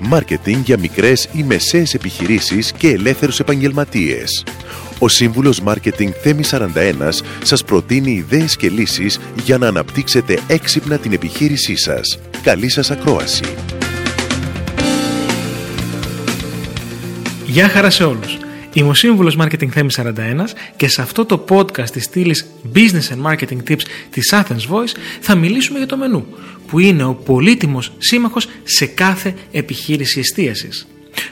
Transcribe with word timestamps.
Μάρκετινγκ 0.00 0.64
για 0.64 0.78
μικρές 0.78 1.28
ή 1.32 1.42
μεσαίες 1.42 1.94
επιχειρήσεις 1.94 2.72
και 2.72 2.88
ελεύθερους 2.88 3.40
επαγγελματίες. 3.40 4.44
Ο 4.98 5.08
σύμβουλος 5.08 5.60
Μάρκετινγκ 5.60 6.12
Θέμη 6.22 6.42
41 6.44 7.22
σας 7.42 7.64
προτείνει 7.64 8.10
ιδέες 8.10 8.56
και 8.56 8.68
λύσεις 8.68 9.20
για 9.44 9.58
να 9.58 9.68
αναπτύξετε 9.68 10.38
έξυπνα 10.46 10.98
την 10.98 11.12
επιχείρησή 11.12 11.76
σας. 11.76 12.18
Καλή 12.42 12.68
σας 12.68 12.90
ακρόαση. 12.90 13.44
Γεια 17.46 17.68
χαρά 17.68 17.90
σε 17.90 18.04
όλους. 18.04 18.45
Είμαι 18.76 18.88
ο 18.88 18.94
σύμβουλος 18.94 19.36
Marketing 19.40 19.68
Θέμη 19.68 19.88
41 19.96 20.12
και 20.76 20.88
σε 20.88 21.02
αυτό 21.02 21.24
το 21.24 21.44
podcast 21.48 21.90
της 21.90 22.04
στήλης 22.04 22.46
Business 22.74 23.14
and 23.14 23.30
Marketing 23.30 23.70
Tips 23.70 23.80
της 24.10 24.34
Athens 24.34 24.70
Voice 24.70 24.94
θα 25.20 25.34
μιλήσουμε 25.34 25.78
για 25.78 25.86
το 25.86 25.96
μενού, 25.96 26.26
που 26.66 26.78
είναι 26.78 27.04
ο 27.04 27.14
πολύτιμος 27.14 27.92
σύμμαχος 27.98 28.48
σε 28.64 28.86
κάθε 28.86 29.34
επιχείρηση 29.52 30.20
εστίασης. 30.20 30.86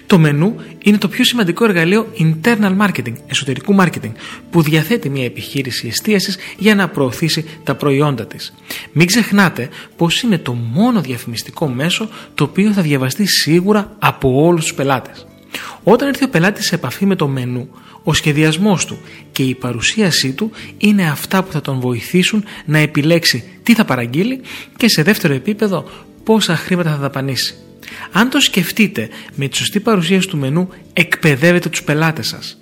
Το 0.07 0.19
μενού 0.19 0.57
είναι 0.85 0.99
το 0.99 1.09
πιο 1.09 1.25
σημαντικό 1.25 1.65
εργαλείο 1.65 2.13
internal 2.19 2.77
marketing, 2.79 3.15
εσωτερικού 3.27 3.77
marketing, 3.81 4.13
που 4.51 4.63
διαθέτει 4.63 5.11
μια 5.11 5.25
επιχείρηση 5.25 5.87
εστίασης 5.87 6.37
για 6.59 6.75
να 6.75 6.89
προωθήσει 6.89 7.45
τα 7.65 7.75
προϊόντα 7.75 8.27
της. 8.27 8.55
Μην 8.93 9.07
ξεχνάτε 9.07 9.69
πως 9.97 10.23
είναι 10.23 10.39
το 10.39 10.53
μόνο 10.53 11.01
διαφημιστικό 11.01 11.69
μέσο 11.69 12.09
το 12.35 12.45
οποίο 12.45 12.73
θα 12.73 12.83
διαβαστεί 12.83 13.27
σίγουρα 13.27 13.97
από 13.99 14.45
όλους 14.45 14.63
τους 14.63 14.75
πελάτες. 14.75 15.27
Όταν 15.83 16.09
έρθει 16.09 16.25
ο 16.25 16.29
πελάτης 16.29 16.67
σε 16.67 16.75
επαφή 16.75 17.07
με 17.07 17.17
το 17.17 17.29
μενού, 17.29 17.69
ο 18.03 18.15
σχεδιασμός 18.15 18.87
του 18.87 18.99
και 19.33 19.43
η 19.43 19.55
παρουσίασή 19.55 20.33
του 20.33 20.51
είναι 20.79 21.09
αυτά 21.09 21.43
που 21.43 21.53
θα 21.53 21.61
τον 21.61 21.81
βοηθήσουν 21.81 22.45
να 22.65 22.79
επιλέξει 22.79 23.45
τι 23.63 23.75
θα 23.75 23.85
παραγγείλει 23.85 24.41
και 24.77 24.89
σε 24.89 25.03
δεύτερο 25.03 25.35
επίπεδο 25.35 25.89
πόσα 26.25 26.57
χρήματα 26.57 26.91
θα 26.91 26.97
δαπανίσει. 26.97 27.55
Αν 28.13 28.31
το 28.31 28.41
σκεφτείτε 28.41 29.09
με 29.35 29.49
τη 29.49 29.57
σωστή 29.57 29.81
παρουσίαση 29.81 30.29
του 30.29 30.37
μενού, 30.37 30.69
εκπαιδεύετε 30.93 31.69
τους 31.69 31.83
πελάτες 31.83 32.27
σας. 32.27 32.59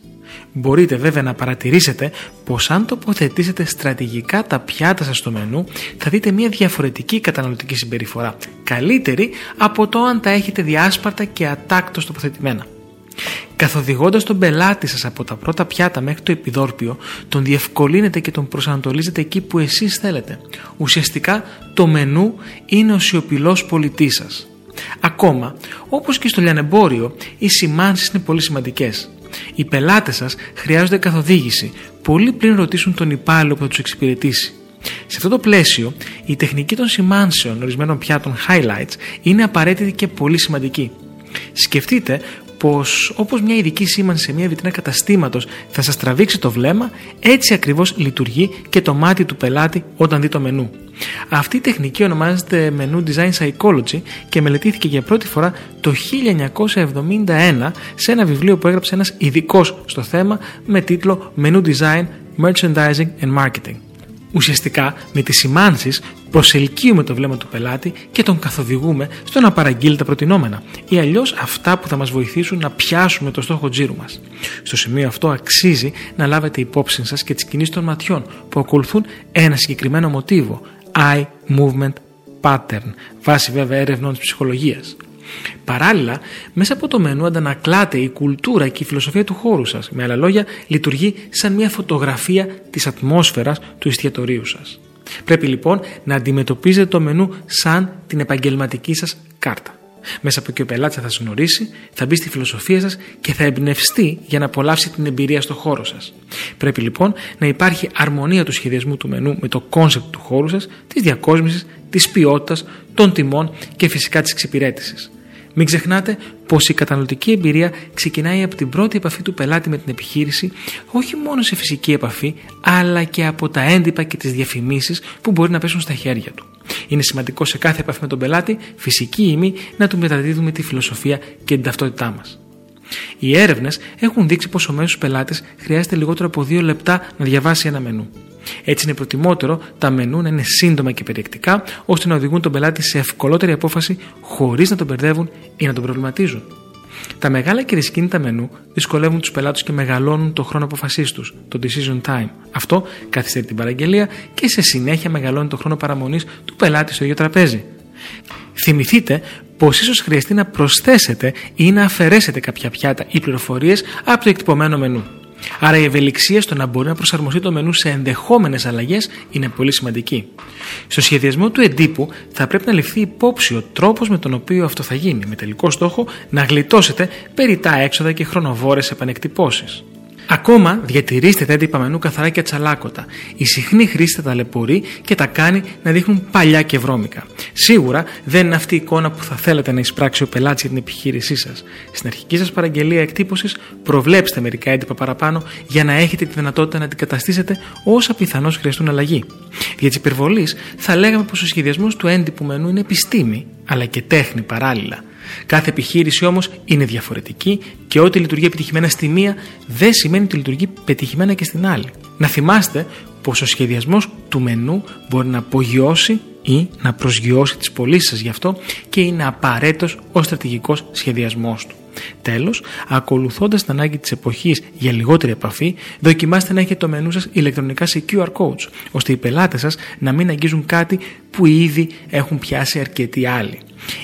Μπορείτε 0.52 0.96
βέβαια 0.96 1.22
να 1.22 1.34
παρατηρήσετε 1.34 2.12
πως 2.44 2.70
αν 2.70 2.86
τοποθετήσετε 2.86 3.64
στρατηγικά 3.64 4.46
τα 4.46 4.58
πιάτα 4.58 5.04
σας 5.04 5.16
στο 5.16 5.30
μενού 5.30 5.64
θα 5.98 6.10
δείτε 6.10 6.30
μια 6.30 6.48
διαφορετική 6.48 7.20
καταναλωτική 7.20 7.74
συμπεριφορά, 7.74 8.36
καλύτερη 8.64 9.30
από 9.56 9.88
το 9.88 9.98
αν 10.02 10.20
τα 10.20 10.30
έχετε 10.30 10.62
διάσπαρτα 10.62 11.24
και 11.24 11.46
ατάκτως 11.46 12.06
τοποθετημένα. 12.06 12.66
Καθοδηγώντας 13.62 14.24
τον 14.24 14.38
πελάτη 14.38 14.86
σας 14.86 15.04
από 15.04 15.24
τα 15.24 15.36
πρώτα 15.36 15.64
πιάτα 15.64 16.00
μέχρι 16.00 16.22
το 16.22 16.32
επιδόρπιο, 16.32 16.98
τον 17.28 17.44
διευκολύνετε 17.44 18.20
και 18.20 18.30
τον 18.30 18.48
προσανατολίζετε 18.48 19.20
εκεί 19.20 19.40
που 19.40 19.58
εσείς 19.58 19.96
θέλετε. 19.96 20.38
Ουσιαστικά 20.76 21.44
το 21.74 21.86
μενού 21.86 22.34
είναι 22.66 22.92
ο 22.92 22.98
σιωπηλός 22.98 23.64
πολιτής 23.64 24.14
σας. 24.14 24.46
Ακόμα, 25.00 25.56
όπως 25.88 26.18
και 26.18 26.28
στο 26.28 26.40
λιανεμπόριο, 26.40 27.16
οι 27.38 27.48
σημάνσεις 27.48 28.08
είναι 28.08 28.22
πολύ 28.22 28.40
σημαντικές. 28.40 29.10
Οι 29.54 29.64
πελάτες 29.64 30.16
σας 30.16 30.34
χρειάζονται 30.54 30.98
καθοδήγηση 30.98 31.72
πολύ 32.02 32.32
πριν 32.32 32.56
ρωτήσουν 32.56 32.94
τον 32.94 33.10
υπάλληλο 33.10 33.54
που 33.54 33.60
θα 33.60 33.68
τους 33.68 33.78
εξυπηρετήσει. 33.78 34.52
Σε 35.06 35.16
αυτό 35.16 35.28
το 35.28 35.38
πλαίσιο, 35.38 35.92
η 36.26 36.36
τεχνική 36.36 36.76
των 36.76 36.86
σημάνσεων 36.86 37.62
ορισμένων 37.62 37.98
πιάτων 37.98 38.34
highlights 38.48 38.94
είναι 39.22 39.42
απαραίτητη 39.42 39.92
και 39.92 40.06
πολύ 40.06 40.40
σημαντική. 40.40 40.90
Σκεφτείτε 41.52 42.20
πως 42.62 43.12
όπως 43.16 43.40
μια 43.40 43.56
ειδική 43.56 43.86
σήμανση 43.86 44.24
σε 44.24 44.32
μια 44.32 44.48
βιτρίνα 44.48 44.70
καταστήματος 44.70 45.46
θα 45.70 45.82
σας 45.82 45.96
τραβήξει 45.96 46.38
το 46.38 46.50
βλέμμα, 46.50 46.90
έτσι 47.20 47.54
ακριβώς 47.54 47.94
λειτουργεί 47.96 48.50
και 48.68 48.80
το 48.80 48.94
μάτι 48.94 49.24
του 49.24 49.36
πελάτη 49.36 49.84
όταν 49.96 50.20
δει 50.20 50.28
το 50.28 50.40
μενού. 50.40 50.70
Αυτή 51.28 51.56
η 51.56 51.60
τεχνική 51.60 52.04
ονομάζεται 52.04 52.70
μενού 52.70 53.02
Design 53.06 53.30
Psychology 53.38 54.00
και 54.28 54.40
μελετήθηκε 54.40 54.88
για 54.88 55.02
πρώτη 55.02 55.26
φορά 55.26 55.52
το 55.80 55.92
1971 56.74 57.70
σε 57.94 58.12
ένα 58.12 58.24
βιβλίο 58.24 58.56
που 58.56 58.66
έγραψε 58.66 58.94
ένας 58.94 59.14
ειδικός 59.18 59.78
στο 59.86 60.02
θέμα 60.02 60.38
με 60.66 60.80
τίτλο 60.80 61.32
Menu 61.42 61.62
Design, 61.62 62.04
Merchandising 62.44 63.08
and 63.20 63.38
Marketing. 63.38 63.76
Ουσιαστικά 64.32 64.94
με 65.12 65.22
τις 65.22 65.36
σημάνσεις 65.36 66.02
προσελκύουμε 66.32 67.02
το 67.02 67.14
βλέμμα 67.14 67.36
του 67.36 67.46
πελάτη 67.46 67.92
και 68.12 68.22
τον 68.22 68.38
καθοδηγούμε 68.38 69.08
στο 69.24 69.40
να 69.40 69.52
παραγγείλει 69.52 69.96
τα 69.96 70.04
προτινόμενα 70.04 70.62
ή 70.88 70.98
αλλιώς 70.98 71.32
αυτά 71.32 71.78
που 71.78 71.88
θα 71.88 71.96
μας 71.96 72.10
βοηθήσουν 72.10 72.58
να 72.58 72.70
πιάσουμε 72.70 73.30
το 73.30 73.40
στόχο 73.40 73.68
τζίρου 73.68 73.96
μας. 73.96 74.20
Στο 74.62 74.76
σημείο 74.76 75.08
αυτό 75.08 75.28
αξίζει 75.28 75.92
να 76.16 76.26
λάβετε 76.26 76.60
υπόψη 76.60 77.04
σας 77.06 77.22
και 77.22 77.34
τις 77.34 77.44
κινήσεις 77.44 77.74
των 77.74 77.84
ματιών 77.84 78.24
που 78.48 78.60
ακολουθούν 78.60 79.04
ένα 79.32 79.56
συγκεκριμένο 79.56 80.08
μοτίβο 80.08 80.60
Eye 80.92 81.24
Movement 81.48 81.92
Pattern 82.40 82.92
βάσει 83.22 83.52
βέβαια 83.52 83.78
έρευνων 83.78 84.12
της 84.12 84.20
ψυχολογίας. 84.20 84.96
Παράλληλα, 85.64 86.20
μέσα 86.52 86.72
από 86.72 86.88
το 86.88 86.98
μενού 86.98 87.26
αντανακλάται 87.26 87.98
η 87.98 88.08
κουλτούρα 88.08 88.68
και 88.68 88.82
η 88.82 88.86
φιλοσοφία 88.86 89.24
του 89.24 89.34
χώρου 89.34 89.64
σας. 89.64 89.90
Με 89.90 90.02
άλλα 90.02 90.16
λόγια, 90.16 90.46
λειτουργεί 90.66 91.14
σαν 91.30 91.52
μια 91.52 91.68
φωτογραφία 91.68 92.48
της 92.70 92.86
ατμόσφαιρας 92.86 93.60
του 93.78 93.88
εστιατορίου 93.88 94.44
σας. 94.44 94.80
Πρέπει 95.24 95.46
λοιπόν 95.46 95.80
να 96.04 96.14
αντιμετωπίζετε 96.14 96.86
το 96.86 97.00
μενού 97.00 97.34
σαν 97.46 97.92
την 98.06 98.20
επαγγελματική 98.20 98.94
σας 98.94 99.16
κάρτα. 99.38 99.76
Μέσα 100.20 100.38
από 100.38 100.48
εκεί 100.50 100.62
ο 100.62 100.66
πελάτης 100.66 100.96
θα 100.96 101.02
σας 101.02 101.18
γνωρίσει, 101.18 101.68
θα 101.92 102.06
μπει 102.06 102.16
στη 102.16 102.28
φιλοσοφία 102.28 102.80
σας 102.80 102.98
και 103.20 103.32
θα 103.32 103.44
εμπνευστεί 103.44 104.18
για 104.26 104.38
να 104.38 104.44
απολαύσει 104.44 104.90
την 104.90 105.06
εμπειρία 105.06 105.40
στο 105.40 105.54
χώρο 105.54 105.84
σας. 105.84 106.12
Πρέπει 106.56 106.80
λοιπόν 106.80 107.14
να 107.38 107.46
υπάρχει 107.46 107.88
αρμονία 107.94 108.44
του 108.44 108.52
σχεδιασμού 108.52 108.96
του 108.96 109.08
μενού 109.08 109.36
με 109.40 109.48
το 109.48 109.60
concept 109.60 110.04
του 110.10 110.18
χώρου 110.18 110.48
σας, 110.48 110.68
της 110.88 111.02
διακόσμησης, 111.02 111.66
της 111.90 112.08
ποιότητας, 112.08 112.64
των 112.94 113.12
τιμών 113.12 113.54
και 113.76 113.88
φυσικά 113.88 114.22
της 114.22 114.32
εξυπηρέτησης. 114.32 115.10
Μην 115.54 115.66
ξεχνάτε 115.66 116.18
πως 116.46 116.68
η 116.68 116.74
καταναλωτική 116.74 117.32
εμπειρία 117.32 117.72
ξεκινάει 117.94 118.42
από 118.42 118.54
την 118.54 118.68
πρώτη 118.68 118.96
επαφή 118.96 119.22
του 119.22 119.34
πελάτη 119.34 119.68
με 119.68 119.78
την 119.78 119.90
επιχείρηση, 119.90 120.52
όχι 120.92 121.16
μόνο 121.16 121.42
σε 121.42 121.56
φυσική 121.56 121.92
επαφή, 121.92 122.34
αλλά 122.60 123.04
και 123.04 123.26
από 123.26 123.48
τα 123.48 123.60
έντυπα 123.60 124.02
και 124.02 124.16
τις 124.16 124.32
διαφημίσεις 124.32 125.02
που 125.20 125.30
μπορεί 125.30 125.50
να 125.50 125.58
πέσουν 125.58 125.80
στα 125.80 125.94
χέρια 125.94 126.30
του. 126.30 126.46
Είναι 126.88 127.02
σημαντικό 127.02 127.44
σε 127.44 127.58
κάθε 127.58 127.80
επαφή 127.80 127.98
με 128.02 128.06
τον 128.06 128.18
πελάτη, 128.18 128.58
φυσική 128.76 129.22
ή 129.22 129.36
μη, 129.36 129.54
να 129.76 129.88
του 129.88 129.98
μεταδίδουμε 129.98 130.52
τη 130.52 130.62
φιλοσοφία 130.62 131.16
και 131.16 131.54
την 131.54 131.62
ταυτότητά 131.62 132.14
μας. 132.16 132.41
Οι 133.18 133.38
έρευνες 133.38 133.78
έχουν 133.98 134.28
δείξει 134.28 134.48
πως 134.48 134.68
ο 134.68 134.72
μέσος 134.72 134.98
πελάτης 134.98 135.42
χρειάζεται 135.56 135.96
λιγότερο 135.96 136.26
από 136.26 136.42
δύο 136.42 136.60
λεπτά 136.60 137.06
να 137.16 137.24
διαβάσει 137.24 137.68
ένα 137.68 137.80
μενού. 137.80 138.08
Έτσι 138.64 138.84
είναι 138.84 138.94
προτιμότερο 138.94 139.60
τα 139.78 139.90
μενού 139.90 140.22
να 140.22 140.28
είναι 140.28 140.42
σύντομα 140.42 140.92
και 140.92 141.02
περιεκτικά, 141.02 141.62
ώστε 141.84 142.08
να 142.08 142.14
οδηγούν 142.14 142.40
τον 142.40 142.52
πελάτη 142.52 142.82
σε 142.82 142.98
ευκολότερη 142.98 143.52
απόφαση 143.52 143.98
χωρίς 144.20 144.70
να 144.70 144.76
τον 144.76 144.86
μπερδεύουν 144.86 145.30
ή 145.56 145.66
να 145.66 145.72
τον 145.72 145.82
προβληματίζουν. 145.82 146.42
Τα 147.18 147.30
μεγάλα 147.30 147.62
και 147.62 147.76
δυσκίνητα 147.76 148.18
μενού 148.18 148.50
δυσκολεύουν 148.74 149.20
τους 149.20 149.30
πελάτες 149.30 149.62
και 149.62 149.72
μεγαλώνουν 149.72 150.32
το 150.32 150.42
χρόνο 150.42 150.64
αποφασής 150.64 151.12
τους, 151.12 151.34
το 151.48 151.58
decision 151.62 152.00
time. 152.06 152.28
Αυτό 152.50 152.86
καθυστερεί 153.10 153.46
την 153.46 153.56
παραγγελία 153.56 154.08
και 154.34 154.48
σε 154.48 154.62
συνέχεια 154.62 155.10
μεγαλώνει 155.10 155.48
το 155.48 155.56
χρόνο 155.56 155.76
παραμονής 155.76 156.24
του 156.44 156.56
πελάτη 156.56 156.94
στο 156.94 157.04
ίδιο 157.04 157.16
τραπέζι. 157.16 157.64
Θυμηθείτε 158.54 159.22
πως 159.62 159.80
ίσως 159.80 160.00
χρειαστεί 160.00 160.34
να 160.34 160.44
προσθέσετε 160.44 161.32
ή 161.54 161.72
να 161.72 161.84
αφαιρέσετε 161.84 162.40
κάποια 162.40 162.70
πιάτα 162.70 163.04
ή 163.08 163.20
πληροφορίες 163.20 163.82
από 164.04 164.24
το 164.24 164.28
εκτυπωμένο 164.28 164.78
μενού. 164.78 165.04
Άρα 165.60 165.76
η 165.76 165.84
ευελιξία 165.84 166.42
στο 166.42 166.54
να 166.54 166.66
μπορεί 166.66 166.88
να 166.88 166.94
προσαρμοστεί 166.94 167.40
το 167.40 167.52
μενού 167.52 167.72
σε 167.72 167.88
ενδεχόμενες 167.88 168.66
αλλαγές 168.66 169.08
είναι 169.30 169.48
πολύ 169.48 169.72
σημαντική. 169.72 170.24
Στο 170.86 171.00
σχεδιασμό 171.00 171.50
του 171.50 171.60
εντύπου 171.60 172.08
θα 172.32 172.46
πρέπει 172.46 172.66
να 172.66 172.72
ληφθεί 172.72 173.00
υπόψη 173.00 173.54
ο 173.54 173.64
τρόπος 173.72 174.08
με 174.08 174.18
τον 174.18 174.34
οποίο 174.34 174.64
αυτό 174.64 174.82
θα 174.82 174.94
γίνει, 174.94 175.26
με 175.26 175.34
τελικό 175.34 175.70
στόχο 175.70 176.06
να 176.30 176.42
γλιτώσετε 176.42 177.08
περιτά 177.34 177.78
έξοδα 177.78 178.12
και 178.12 178.24
χρονοβόρες 178.24 178.90
επανεκτυπώσεις. 178.90 179.84
Ακόμα 180.26 180.80
διατηρήστε 180.84 181.44
τα 181.44 181.52
έντυπα 181.52 181.78
μενού 181.78 181.98
καθαρά 181.98 182.28
και 182.28 182.40
ατσαλάκωτα. 182.40 183.06
Η 183.36 183.44
συχνή 183.44 183.86
χρήση 183.86 184.16
τα 184.16 184.22
ταλαιπωρεί 184.22 184.82
και 185.04 185.14
τα 185.14 185.26
κάνει 185.26 185.62
να 185.82 185.90
δείχνουν 185.90 186.26
παλιά 186.30 186.62
και 186.62 186.78
βρώμικα. 186.78 187.26
Σίγουρα 187.52 188.04
δεν 188.24 188.46
είναι 188.46 188.54
αυτή 188.54 188.74
η 188.74 188.76
εικόνα 188.76 189.10
που 189.10 189.22
θα 189.22 189.36
θέλετε 189.36 189.72
να 189.72 189.80
εισπράξει 189.80 190.22
ο 190.22 190.26
πελάτης 190.26 190.60
για 190.60 190.70
την 190.70 190.78
επιχείρησή 190.78 191.36
σας. 191.36 191.64
Στην 191.92 192.08
αρχική 192.08 192.36
σας 192.36 192.52
παραγγελία 192.52 193.00
εκτύπωσης, 193.00 193.56
προβλέψτε 193.82 194.40
μερικά 194.40 194.70
έντυπα 194.70 194.94
παραπάνω 194.94 195.42
για 195.68 195.84
να 195.84 195.92
έχετε 195.92 196.24
τη 196.24 196.32
δυνατότητα 196.34 196.78
να 196.78 196.84
αντικαταστήσετε 196.84 197.58
όσα 197.84 198.14
πιθανώς 198.14 198.56
χρειαστούν 198.56 198.88
αλλαγή. 198.88 199.24
Για 199.78 199.90
τη 199.90 199.96
υπερβολή, 199.96 200.48
θα 200.76 200.96
λέγαμε 200.96 201.24
πως 201.24 201.42
ο 201.42 201.46
σχεδιασμός 201.46 201.96
του 201.96 202.06
έντυπου 202.06 202.44
μενού 202.44 202.68
είναι 202.68 202.80
επιστήμη, 202.80 203.46
αλλά 203.64 203.84
και 203.84 204.02
τέχνη 204.02 204.42
παράλληλα. 204.42 205.04
Κάθε 205.46 205.70
επιχείρηση 205.70 206.24
όμως 206.24 206.50
είναι 206.64 206.84
διαφορετική 206.84 207.60
και 207.88 208.00
ό,τι 208.00 208.18
λειτουργεί 208.18 208.46
επιτυχημένα 208.46 208.88
στη 208.88 209.08
μία 209.08 209.34
δεν 209.66 209.92
σημαίνει 209.92 210.24
ότι 210.24 210.36
λειτουργεί 210.36 210.68
πετυχημένα 210.84 211.34
και 211.34 211.44
στην 211.44 211.66
άλλη. 211.66 211.88
Να 212.18 212.26
θυμάστε 212.26 212.86
πως 213.22 213.42
ο 213.42 213.46
σχεδιασμός 213.46 214.08
του 214.28 214.40
μενού 214.40 214.84
μπορεί 215.08 215.28
να 215.28 215.38
απογειώσει 215.38 216.20
ή 216.42 216.68
να 216.82 216.92
προσγειώσει 216.92 217.56
τις 217.56 217.72
πωλήσεις 217.72 218.08
σας 218.08 218.20
γι' 218.20 218.28
αυτό 218.28 218.56
και 218.88 219.00
είναι 219.00 219.26
απαραίτητος 219.26 219.98
ο 220.12 220.22
στρατηγικός 220.22 220.84
σχεδιασμός 220.92 221.66
του. 221.66 221.74
Τέλος, 222.22 222.62
ακολουθώντας 222.88 223.64
την 223.64 223.72
ανάγκη 223.72 223.98
της 223.98 224.12
εποχής 224.12 224.62
για 224.78 224.92
λιγότερη 224.92 225.32
επαφή, 225.32 225.74
δοκιμάστε 226.00 226.52
να 226.52 226.60
έχετε 226.60 226.74
το 226.74 226.88
μενού 226.88 227.10
σας 227.10 227.28
ηλεκτρονικά 227.32 227.86
σε 227.86 228.04
QR 228.12 228.26
codes, 228.32 228.68
ώστε 228.90 229.12
οι 229.12 229.16
πελάτες 229.16 229.60
σας 229.60 229.76
να 229.98 230.12
μην 230.12 230.28
αγγίζουν 230.28 230.66
κάτι 230.66 230.98
που 231.30 231.46
ήδη 231.46 231.88
έχουν 232.10 232.38
πιάσει 232.38 232.78
αρκετοί 232.78 233.26
άλλοι. 233.26 233.58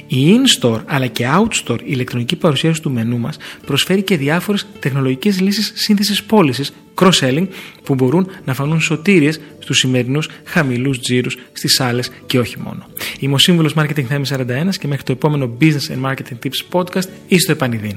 Η 0.09 0.27
in-store 0.37 0.81
αλλά 0.87 1.07
και 1.07 1.27
out-store 1.37 1.79
ηλεκτρονική 1.85 2.37
παρουσίαση 2.37 2.83
του 2.83 2.91
μενού 2.91 3.19
μας 3.19 3.37
προσφέρει 3.67 4.03
και 4.03 4.17
διάφορες 4.17 4.67
τεχνολογικές 4.81 5.41
λύσεις 5.41 5.73
σύνθεσης 5.75 6.23
πώλησης 6.23 6.73
cross-selling 6.95 7.47
που 7.85 7.95
μπορούν 7.95 8.29
να 8.45 8.55
φανούν 8.55 8.81
σωτήριες 8.81 9.41
στους 9.59 9.79
σημερινούς 9.79 10.29
χαμηλούς 10.45 11.01
τζίρους 11.01 11.39
στις 11.53 11.81
άλλες 11.81 12.11
και 12.27 12.39
όχι 12.39 12.61
μόνο. 12.61 12.87
Είμαι 13.19 13.35
ο 13.35 13.39
Σύμβουλος 13.39 13.75
Marketing 13.77 14.03
Θέμη 14.03 14.27
41 14.29 14.77
και 14.79 14.87
μέχρι 14.87 15.03
το 15.03 15.13
επόμενο 15.13 15.57
Business 15.61 15.93
and 15.93 16.11
Marketing 16.11 16.39
Tips 16.45 16.81
podcast 16.81 17.09
ή 17.29 17.39
στο 17.39 17.53
επανειδήν. 17.53 17.97